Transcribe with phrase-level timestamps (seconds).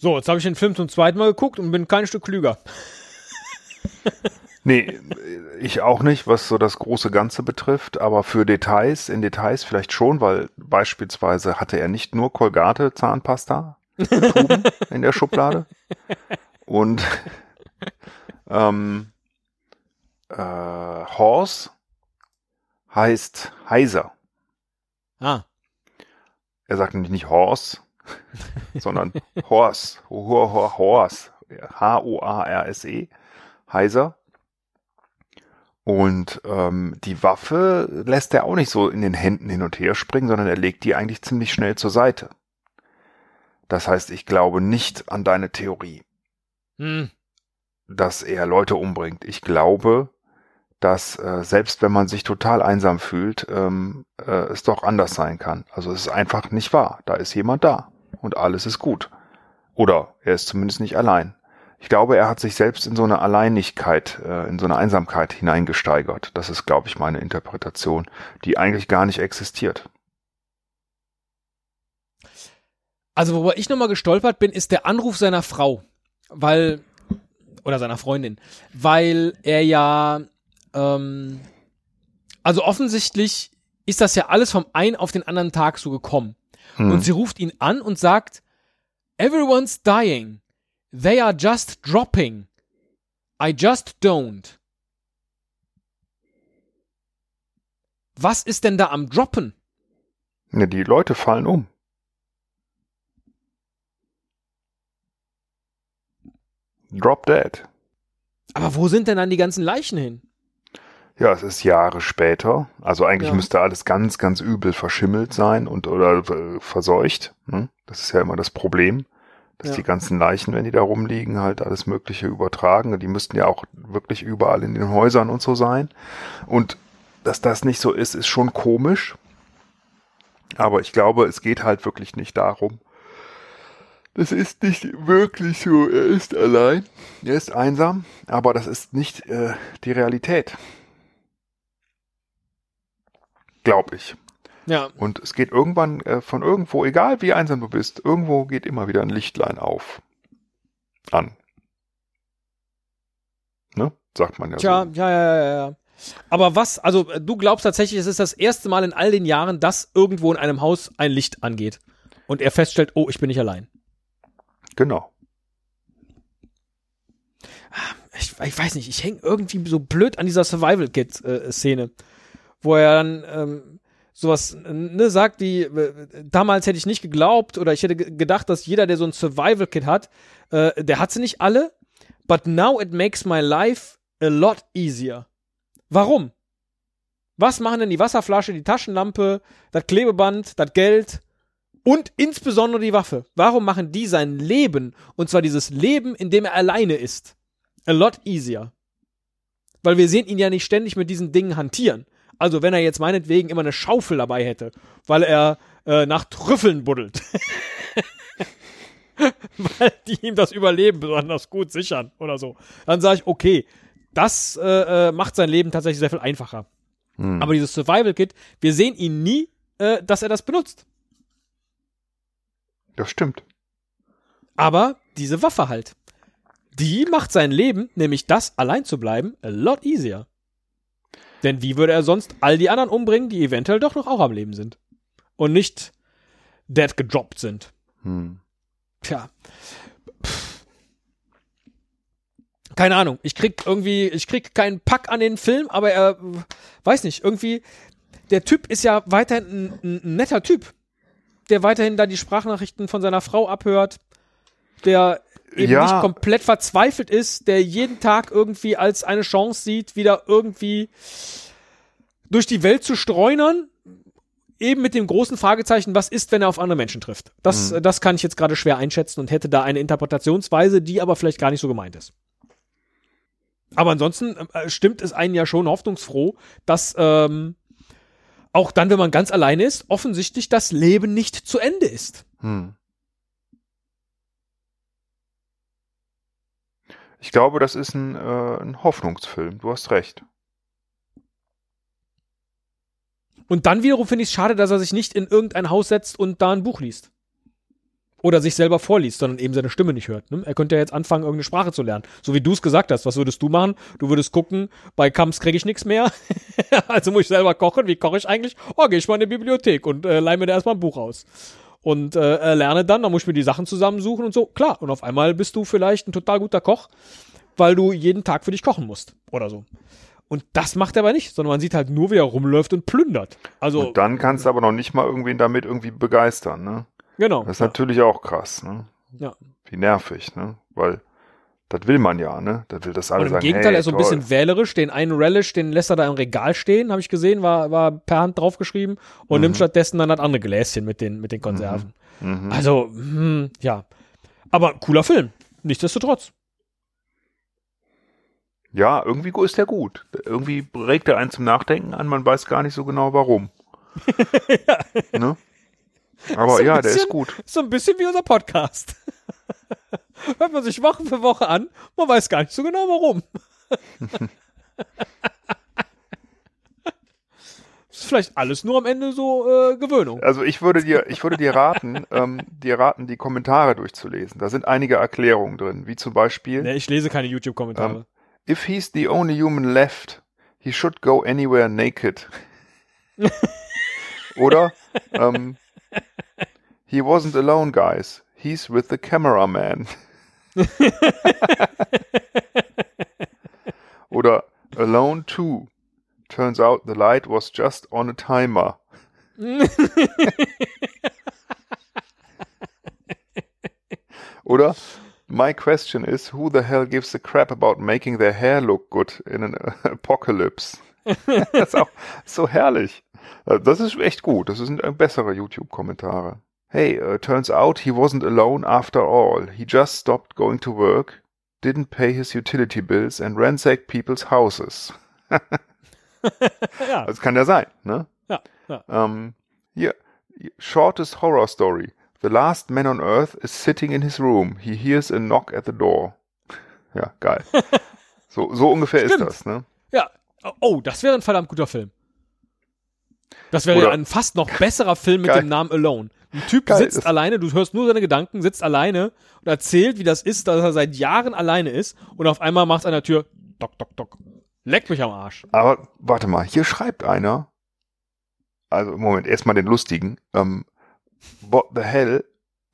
[0.00, 2.58] So, jetzt habe ich den Film zum zweiten Mal geguckt und bin kein Stück klüger.
[4.64, 5.00] Nee,
[5.60, 9.92] ich auch nicht, was so das große Ganze betrifft, aber für Details, in Details vielleicht
[9.92, 15.66] schon, weil beispielsweise hatte er nicht nur Colgate Zahnpasta Tuben in der Schublade
[16.66, 17.02] und
[18.48, 19.12] ähm,
[20.28, 21.70] äh, Horse
[22.94, 24.12] heißt Heiser.
[25.20, 25.42] Ah.
[26.66, 27.78] Er sagt nämlich nicht Horse,
[28.74, 29.12] sondern
[29.48, 33.08] Horse, Horse, H-O-A-R-S-E,
[33.72, 34.17] Heiser.
[35.88, 39.94] Und ähm, die Waffe lässt er auch nicht so in den Händen hin und her
[39.94, 42.28] springen, sondern er legt die eigentlich ziemlich schnell zur Seite.
[43.68, 46.02] Das heißt, ich glaube nicht an deine Theorie,
[46.78, 47.10] Hm.
[47.88, 49.24] dass er Leute umbringt.
[49.24, 50.10] Ich glaube,
[50.78, 55.38] dass äh, selbst wenn man sich total einsam fühlt, ähm, äh, es doch anders sein
[55.38, 55.64] kann.
[55.72, 57.00] Also es ist einfach nicht wahr.
[57.06, 59.08] Da ist jemand da und alles ist gut.
[59.72, 61.34] Oder er ist zumindest nicht allein.
[61.80, 65.32] Ich glaube, er hat sich selbst in so eine Alleinigkeit, äh, in so eine Einsamkeit
[65.32, 66.32] hineingesteigert.
[66.34, 68.06] Das ist, glaube ich, meine Interpretation,
[68.44, 69.88] die eigentlich gar nicht existiert.
[73.14, 75.82] Also, worüber ich nochmal gestolpert bin, ist der Anruf seiner Frau.
[76.28, 76.80] Weil,
[77.64, 78.40] oder seiner Freundin.
[78.72, 80.20] Weil er ja,
[80.74, 81.40] ähm,
[82.42, 83.50] also offensichtlich
[83.86, 86.36] ist das ja alles vom einen auf den anderen Tag so gekommen.
[86.76, 86.92] Hm.
[86.92, 88.42] Und sie ruft ihn an und sagt,
[89.16, 90.40] Everyone's dying.
[90.92, 92.46] They are just dropping.
[93.40, 94.58] I just don't.
[98.16, 99.54] Was ist denn da am Droppen?
[100.52, 101.66] Ja, die Leute fallen um.
[106.90, 107.64] Drop dead.
[108.54, 110.22] Aber wo sind denn dann die ganzen Leichen hin?
[111.18, 112.68] Ja, es ist Jahre später.
[112.80, 113.34] Also eigentlich Ja.
[113.34, 117.34] müsste alles ganz, ganz übel verschimmelt sein und oder äh, verseucht.
[117.46, 117.68] Ne?
[117.86, 119.04] Das ist ja immer das Problem,
[119.58, 119.76] dass Ja.
[119.76, 122.98] die ganzen Leichen, wenn die da rumliegen, halt alles Mögliche übertragen.
[122.98, 125.88] Die müssten ja auch wirklich überall in den Häusern und so sein.
[126.46, 126.76] Und
[127.24, 129.16] dass das nicht so ist, ist schon komisch.
[130.56, 132.78] Aber ich glaube, es geht halt wirklich nicht darum.
[134.14, 135.88] Das ist nicht wirklich so.
[135.88, 136.84] Er ist allein.
[137.24, 138.04] Er ist einsam.
[138.26, 139.54] Aber das ist nicht äh,
[139.84, 140.56] die Realität.
[143.64, 144.16] Glaube ich.
[144.68, 148.66] Ja, Und es geht irgendwann äh, von irgendwo, egal wie einsam du bist, irgendwo geht
[148.66, 150.02] immer wieder ein Lichtlein auf.
[151.10, 151.36] An.
[153.74, 153.92] Ne?
[154.16, 154.90] Sagt man ja Tja, so.
[154.92, 155.76] ja, ja, ja, ja.
[156.28, 159.24] Aber was, also äh, du glaubst tatsächlich, es ist das erste Mal in all den
[159.24, 161.80] Jahren, dass irgendwo in einem Haus ein Licht angeht
[162.26, 163.68] und er feststellt, oh, ich bin nicht allein.
[164.76, 165.12] Genau.
[168.18, 171.90] Ich, ich weiß nicht, ich hänge irgendwie so blöd an dieser Survival-Kit-Szene,
[172.60, 173.80] wo er dann ähm,
[174.20, 178.48] sowas ne, sagt wie, äh, damals hätte ich nicht geglaubt oder ich hätte ge- gedacht,
[178.50, 180.10] dass jeder, der so ein Survival-Kit hat,
[180.50, 181.72] äh, der hat sie nicht alle,
[182.26, 185.26] but now it makes my life a lot easier.
[185.88, 186.32] Warum?
[187.36, 189.40] Was machen denn die Wasserflasche, die Taschenlampe,
[189.70, 191.20] das Klebeband, das Geld
[191.84, 193.24] und insbesondere die Waffe?
[193.36, 197.36] Warum machen die sein Leben, und zwar dieses Leben, in dem er alleine ist,
[197.86, 198.72] a lot easier?
[199.84, 202.04] Weil wir sehen ihn ja nicht ständig mit diesen Dingen hantieren.
[202.38, 204.72] Also wenn er jetzt meinetwegen immer eine Schaufel dabei hätte,
[205.06, 207.22] weil er äh, nach Trüffeln buddelt.
[209.78, 212.56] weil die ihm das Überleben besonders gut sichern oder so.
[212.86, 213.66] Dann sage ich, okay,
[214.14, 216.66] das äh, äh, macht sein Leben tatsächlich sehr viel einfacher.
[217.16, 217.42] Hm.
[217.42, 220.86] Aber dieses Survival Kit, wir sehen ihn nie, äh, dass er das benutzt.
[222.96, 223.42] Das stimmt.
[224.56, 225.94] Aber diese Waffe halt.
[226.78, 230.26] Die macht sein Leben, nämlich das allein zu bleiben, a lot easier.
[231.42, 234.32] Denn wie würde er sonst all die anderen umbringen, die eventuell doch noch auch am
[234.32, 234.78] Leben sind?
[235.36, 235.92] Und nicht
[236.66, 237.72] dead gedroppt sind.
[238.02, 238.40] Hm.
[239.02, 239.30] Tja.
[240.24, 240.64] Pff.
[242.76, 243.18] Keine Ahnung.
[243.22, 246.16] Ich krieg irgendwie, ich krieg keinen Pack an den Film, aber er,
[246.84, 247.62] weiß nicht, irgendwie,
[248.30, 250.74] der Typ ist ja weiterhin ein, ein, ein netter Typ.
[251.50, 253.96] Der weiterhin da die Sprachnachrichten von seiner Frau abhört.
[254.84, 255.22] Der
[255.56, 255.82] eben Ja.
[255.82, 260.88] nicht komplett verzweifelt ist, der jeden Tag irgendwie als eine Chance sieht, wieder irgendwie
[262.30, 263.68] durch die Welt zu streunern,
[264.60, 267.32] eben mit dem großen Fragezeichen, was ist, wenn er auf andere Menschen trifft?
[267.42, 271.00] Das, äh, das kann ich jetzt gerade schwer einschätzen und hätte da eine Interpretationsweise, die
[271.00, 272.12] aber vielleicht gar nicht so gemeint ist.
[273.74, 276.36] Aber ansonsten äh, stimmt es einen ja schon hoffnungsfroh,
[276.66, 277.54] dass ähm,
[278.52, 282.24] auch dann, wenn man ganz alleine ist, offensichtlich das Leben nicht zu Ende ist.
[282.40, 282.74] Hm.
[287.20, 289.58] Ich glaube, das ist ein, äh, ein Hoffnungsfilm.
[289.58, 290.22] Du hast recht.
[293.48, 296.18] Und dann wiederum finde ich es schade, dass er sich nicht in irgendein Haus setzt
[296.18, 297.10] und da ein Buch liest.
[298.20, 300.30] Oder sich selber vorliest, sondern eben seine Stimme nicht hört.
[300.30, 300.42] Ne?
[300.44, 302.04] Er könnte ja jetzt anfangen, irgendeine Sprache zu lernen.
[302.20, 303.06] So wie du es gesagt hast.
[303.06, 303.76] Was würdest du machen?
[304.00, 306.12] Du würdest gucken, bei Kamps kriege ich nichts mehr.
[306.88, 307.86] also muss ich selber kochen.
[307.86, 308.56] Wie koche ich eigentlich?
[308.76, 310.96] Oh, gehe ich mal in die Bibliothek und äh, leih mir da erstmal ein Buch
[310.96, 311.24] aus.
[311.82, 314.46] Und äh, lerne dann, dann muss ich mir die Sachen zusammensuchen und so.
[314.46, 314.82] Klar.
[314.82, 316.88] Und auf einmal bist du vielleicht ein total guter Koch,
[317.56, 319.14] weil du jeden Tag für dich kochen musst.
[319.30, 319.64] Oder so.
[320.28, 322.84] Und das macht er aber nicht, sondern man sieht halt nur, wie er rumläuft und
[322.84, 323.38] plündert.
[323.60, 323.88] Also.
[323.88, 326.86] Und dann kannst du aber noch nicht mal irgendwen damit irgendwie begeistern, ne?
[327.16, 327.42] Genau.
[327.44, 328.86] Das ist natürlich auch krass, ne?
[329.18, 329.34] Ja.
[329.64, 330.56] Wie nervig, ne?
[330.74, 331.00] Weil
[331.68, 332.64] das will man ja, ne?
[332.68, 333.42] Das will das alle Und im sagen.
[333.42, 334.72] Gegenteil, hey, er ist so ein bisschen wählerisch.
[334.74, 337.90] Den einen Relish, den lässt er da im Regal stehen, habe ich gesehen, war, war
[337.92, 339.42] per Hand draufgeschrieben und Mhm.
[339.42, 341.92] nimmt stattdessen dann das andere Gläschen mit den, mit den Konserven.
[342.20, 342.50] Mhm.
[342.52, 343.84] Also, hm, ja.
[344.50, 345.30] Aber cooler Film.
[345.62, 346.32] Nichtsdestotrotz.
[348.72, 350.06] Ja, irgendwie ist der gut.
[350.24, 353.50] Irgendwie regt er einen zum Nachdenken an, man weiß gar nicht so genau warum.
[355.12, 355.36] ne?
[356.36, 357.34] Aber So ja, der bisschen- ist gut.
[357.44, 358.94] So ein bisschen wie unser Podcast.
[360.38, 363.22] Hört man sich Woche für Woche an, man weiß gar nicht so genau warum.
[367.98, 370.22] ist vielleicht alles nur am Ende so äh, Gewöhnung.
[370.22, 374.38] Also ich würde dir, ich würde dir raten, ähm, dir raten, die Kommentare durchzulesen.
[374.38, 377.94] Da sind einige Erklärungen drin, wie zum Beispiel, Nee, ich lese keine YouTube-Kommentare.
[377.94, 378.04] Ähm,
[378.48, 380.22] if he's the only human left,
[380.58, 382.28] he should go anywhere naked.
[384.36, 384.72] Oder
[385.12, 385.56] ähm,
[386.86, 388.22] he wasn't alone, guys.
[388.38, 389.86] He's with the cameraman.
[394.10, 394.42] Oder
[394.76, 395.66] alone too.
[396.28, 398.74] Turns out the light was just on a timer.
[404.44, 404.74] Oder
[405.30, 409.12] My question is, who the hell gives a crap about making their hair look good
[409.26, 409.54] in an
[409.84, 410.78] apocalypse?
[411.04, 411.90] das ist auch
[412.24, 413.02] so herrlich.
[413.44, 414.48] Also Das ist echt gut.
[414.48, 416.38] Das sind äh, bessere YouTube-Kommentare.
[416.70, 419.46] Hey, uh, turns out he wasn't alone after all.
[419.46, 421.22] He just stopped going to work,
[421.62, 424.92] didn't pay his utility bills and ransacked people's houses.
[425.30, 428.06] ja, Das kann ja sein, ne?
[428.28, 428.82] ja, ja.
[428.86, 429.34] Um,
[429.74, 429.94] hier,
[430.58, 431.92] shortest horror story.
[432.20, 434.56] The last man on earth is sitting in his room.
[434.60, 436.14] He hears a knock at the door.
[436.94, 437.42] Ja, geil.
[438.30, 439.30] So, so ungefähr ist Stimmt.
[439.30, 439.64] das, ne?
[439.90, 440.10] Ja.
[440.60, 441.90] Oh, das wäre ein verdammt guter Film.
[443.50, 445.40] Das wäre Oder- ein fast noch besserer Film mit Geil.
[445.40, 446.10] dem Namen Alone.
[446.32, 450.04] Ein Typ Geil, sitzt alleine, du hörst nur seine Gedanken, sitzt alleine und erzählt, wie
[450.04, 453.26] das ist, dass er seit Jahren alleine ist und auf einmal macht an der Tür,
[453.58, 454.18] dock, dock, dock.
[454.64, 455.46] Leck mich am Arsch.
[455.52, 457.50] Aber warte mal, hier schreibt einer,
[458.68, 460.66] also Moment erstmal den lustigen, ähm,
[461.40, 462.24] what the hell,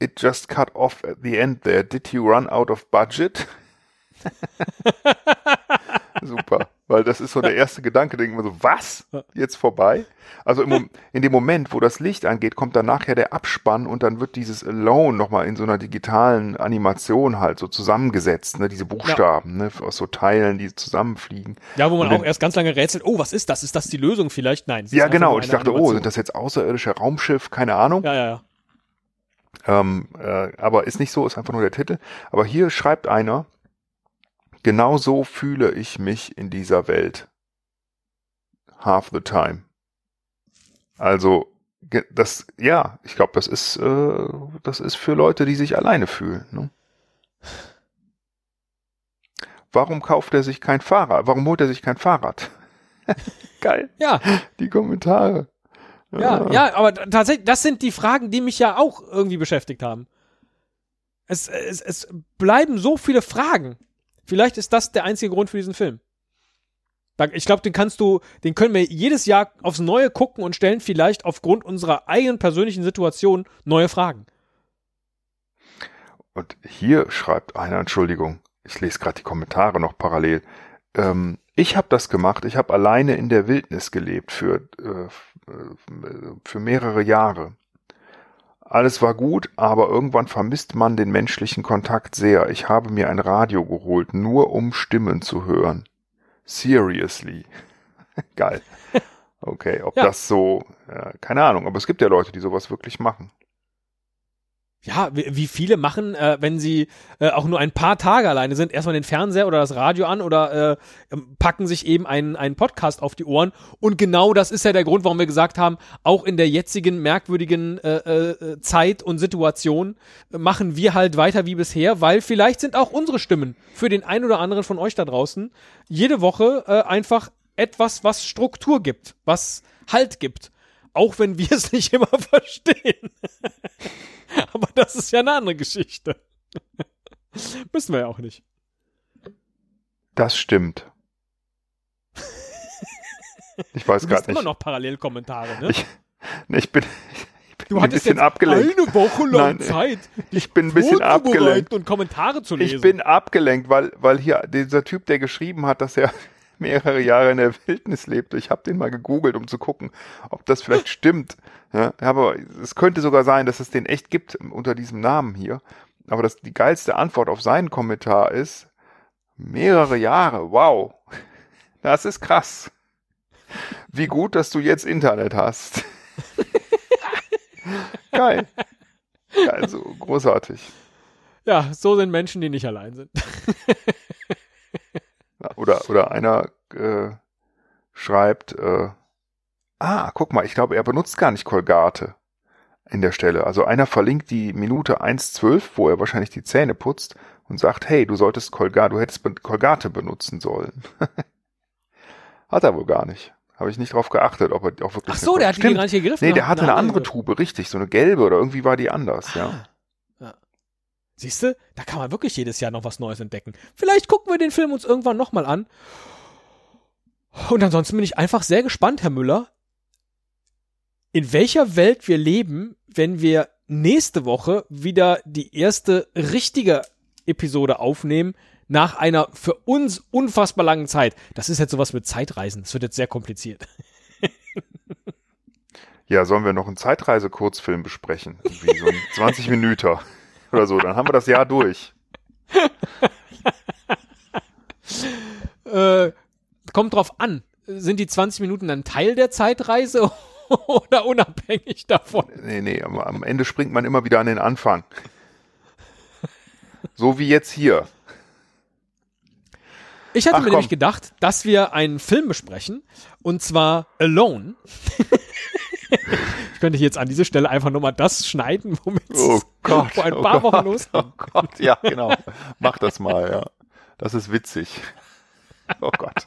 [0.00, 1.84] it just cut off at the end there.
[1.84, 3.46] Did you run out of budget?
[6.25, 9.06] Super, weil das ist so der erste Gedanke, denken wir so, was?
[9.35, 10.06] Jetzt vorbei?
[10.47, 14.03] Also im, in dem Moment, wo das Licht angeht, kommt dann nachher der Abspann und
[14.03, 18.87] dann wird dieses Alone nochmal in so einer digitalen Animation halt so zusammengesetzt, ne, diese
[18.87, 21.56] Buchstaben, ne, aus so Teilen, die zusammenfliegen.
[21.76, 23.62] Ja, wo man Und auch erst ganz lange rätselt, oh, was ist das?
[23.62, 24.66] Ist das die Lösung vielleicht?
[24.66, 24.87] Nein.
[24.90, 25.37] Ja, genau.
[25.37, 25.97] Und ich dachte, oh, Animation.
[25.97, 27.50] sind das jetzt außerirdische Raumschiff?
[27.50, 28.02] Keine Ahnung.
[28.02, 28.43] Ja, ja, ja.
[29.66, 31.99] Ähm, äh, aber ist nicht so, ist einfach nur der Titel.
[32.31, 33.47] Aber hier schreibt einer,
[34.64, 37.28] genau so fühle ich mich in dieser Welt.
[38.80, 39.62] Half the time.
[40.99, 41.47] Also,
[42.11, 44.28] das, ja, ich glaube, das ist, äh,
[44.64, 46.47] das ist für Leute, die sich alleine fühlen.
[46.50, 46.71] Ne?
[49.73, 51.26] Warum kauft er sich kein Fahrrad?
[51.26, 52.50] Warum holt er sich kein Fahrrad?
[53.61, 54.21] Geil, Ja,
[54.61, 55.49] die Kommentare.
[56.12, 59.83] ja, ja, aber t- tatsächlich, das sind die Fragen, die mich ja auch irgendwie beschäftigt
[59.83, 60.06] haben.
[61.26, 63.76] Es, es, es bleiben so viele Fragen.
[64.25, 66.00] Vielleicht ist das der einzige Grund für diesen Film.
[67.33, 70.81] Ich glaube, den kannst du, den können wir jedes Jahr aufs Neue gucken und stellen
[70.81, 74.26] vielleicht aufgrund unserer eigenen persönlichen Situation neue Fragen.
[76.33, 80.43] Und hier schreibt einer, Entschuldigung, ich lese gerade die Kommentare noch parallel.
[80.97, 86.35] Ähm, ich habe das gemacht, ich habe alleine in der Wildnis gelebt für, äh, äh,
[86.45, 87.54] für mehrere Jahre.
[88.75, 92.50] Alles war gut, aber irgendwann vermisst man den menschlichen Kontakt sehr.
[92.50, 95.85] Ich habe mir ein Radio geholt, nur um Stimmen zu hören.
[96.45, 97.45] Seriously.
[98.35, 98.62] Geil.
[99.40, 100.02] Okay, ob Ja.
[100.07, 103.31] das so, äh, keine Ahnung, aber es gibt ja Leute, die sowas wirklich machen.
[104.85, 106.88] Ja, wie, viele machen, äh, wenn sie
[107.19, 110.21] äh, auch nur ein paar Tage alleine sind, erstmal den Fernseher oder das Radio an
[110.21, 110.76] oder äh,
[111.11, 113.53] ähm, packen sich eben einen, einen Podcast auf die Ohren.
[113.81, 116.99] Und genau das ist ja der Grund, warum wir gesagt haben, auch in der jetzigen
[116.99, 119.97] merkwürdigen äh, äh, Zeit und Situation
[120.31, 124.26] machen wir halt weiter wie bisher, weil vielleicht sind auch unsere Stimmen für den einen
[124.26, 125.50] oder anderen von euch da draußen
[125.88, 130.50] jede Woche äh, einfach etwas, was Struktur gibt, was Halt gibt.
[130.94, 133.10] Auch wenn wir es nicht immer verstehen.
[134.52, 136.16] Aber das ist ja eine andere Geschichte.
[137.72, 138.42] Müssen wir ja auch nicht.
[140.14, 140.90] Das stimmt.
[143.72, 144.30] Ich weiß gerade nicht.
[144.30, 145.70] immer noch Parallelkommentare, ne?
[145.70, 145.84] Ich,
[146.48, 146.82] nee, ich bin,
[147.12, 148.78] ich bin du ein bisschen jetzt abgelenkt.
[148.78, 149.98] eine Woche lang Nein, Zeit,
[150.32, 151.72] Ich bin ein bisschen abgelenkt.
[151.72, 152.76] und Kommentare zu lesen.
[152.76, 156.12] Ich bin abgelenkt, weil, weil hier dieser Typ, der geschrieben hat, dass er
[156.58, 158.34] mehrere Jahre in der Wildnis lebt.
[158.34, 159.90] Ich habe den mal gegoogelt, um zu gucken,
[160.30, 161.37] ob das vielleicht stimmt.
[161.73, 165.61] Ja, aber es könnte sogar sein, dass es den echt gibt unter diesem Namen hier.
[166.08, 168.68] Aber das, die geilste Antwort auf seinen Kommentar ist,
[169.37, 170.94] mehrere Jahre, wow.
[171.82, 172.70] Das ist krass.
[173.88, 175.84] Wie gut, dass du jetzt Internet hast.
[178.12, 178.46] Geil.
[179.49, 180.61] Also großartig.
[181.44, 183.11] ja, so sind Menschen, die nicht allein sind.
[185.83, 187.16] Oder, oder einer äh,
[187.93, 188.88] schreibt, äh,
[189.78, 192.14] ah, guck mal, ich glaube, er benutzt gar nicht Kolgate
[192.90, 193.47] in der Stelle.
[193.47, 197.16] Also einer verlinkt die Minute 1.12, wo er wahrscheinlich die Zähne putzt
[197.49, 200.83] und sagt, hey, du solltest Kolgate, du hättest Kolgate benutzen sollen.
[202.49, 203.33] Hat er wohl gar nicht.
[203.57, 205.14] Habe ich nicht drauf geachtet, ob er auch wirklich.
[205.14, 206.26] Ach so, der hat die gar nicht gegriffen.
[206.26, 209.37] Nee, der hatte eine andere Tube, richtig, so eine gelbe oder irgendwie war die anders.
[209.37, 209.38] Ah.
[209.38, 209.64] ja.
[211.16, 213.52] Siehst du, da kann man wirklich jedes Jahr noch was Neues entdecken.
[213.75, 215.66] Vielleicht gucken wir den Film uns irgendwann nochmal an.
[217.50, 219.49] Und ansonsten bin ich einfach sehr gespannt, Herr Müller,
[221.12, 226.83] in welcher Welt wir leben, wenn wir nächste Woche wieder die erste richtige
[227.26, 228.35] Episode aufnehmen,
[228.66, 231.14] nach einer für uns unfassbar langen Zeit.
[231.35, 232.62] Das ist jetzt sowas mit Zeitreisen.
[232.62, 233.66] Das wird jetzt sehr kompliziert.
[236.06, 238.38] Ja, sollen wir noch einen Zeitreise-Kurzfilm besprechen?
[238.44, 239.99] Irgendwie so ein 20 Minuten
[240.54, 241.92] oder so, dann haben wir das Jahr durch.
[245.64, 246.12] Äh,
[246.73, 247.42] kommt drauf an.
[247.66, 250.11] Sind die 20 Minuten dann Teil der Zeitreise
[250.66, 252.26] oder unabhängig davon?
[252.42, 254.84] Nee, nee, am, Ende springt man immer wieder an den Anfang.
[256.94, 257.88] So wie jetzt hier.
[260.12, 260.52] Ich hatte Ach, mir komm.
[260.52, 262.82] nämlich gedacht, dass wir einen Film besprechen
[263.23, 264.54] und zwar Alone.
[266.64, 270.04] könnte ich jetzt an dieser Stelle einfach nur mal das schneiden, womit oh Gott, vor
[270.04, 271.02] ein oh paar oh Wochen Gott, losging.
[271.02, 272.14] Oh Gott, ja, genau.
[272.59, 273.44] Mach das mal, ja.
[273.99, 274.80] Das ist witzig.
[275.83, 276.26] Oh Gott.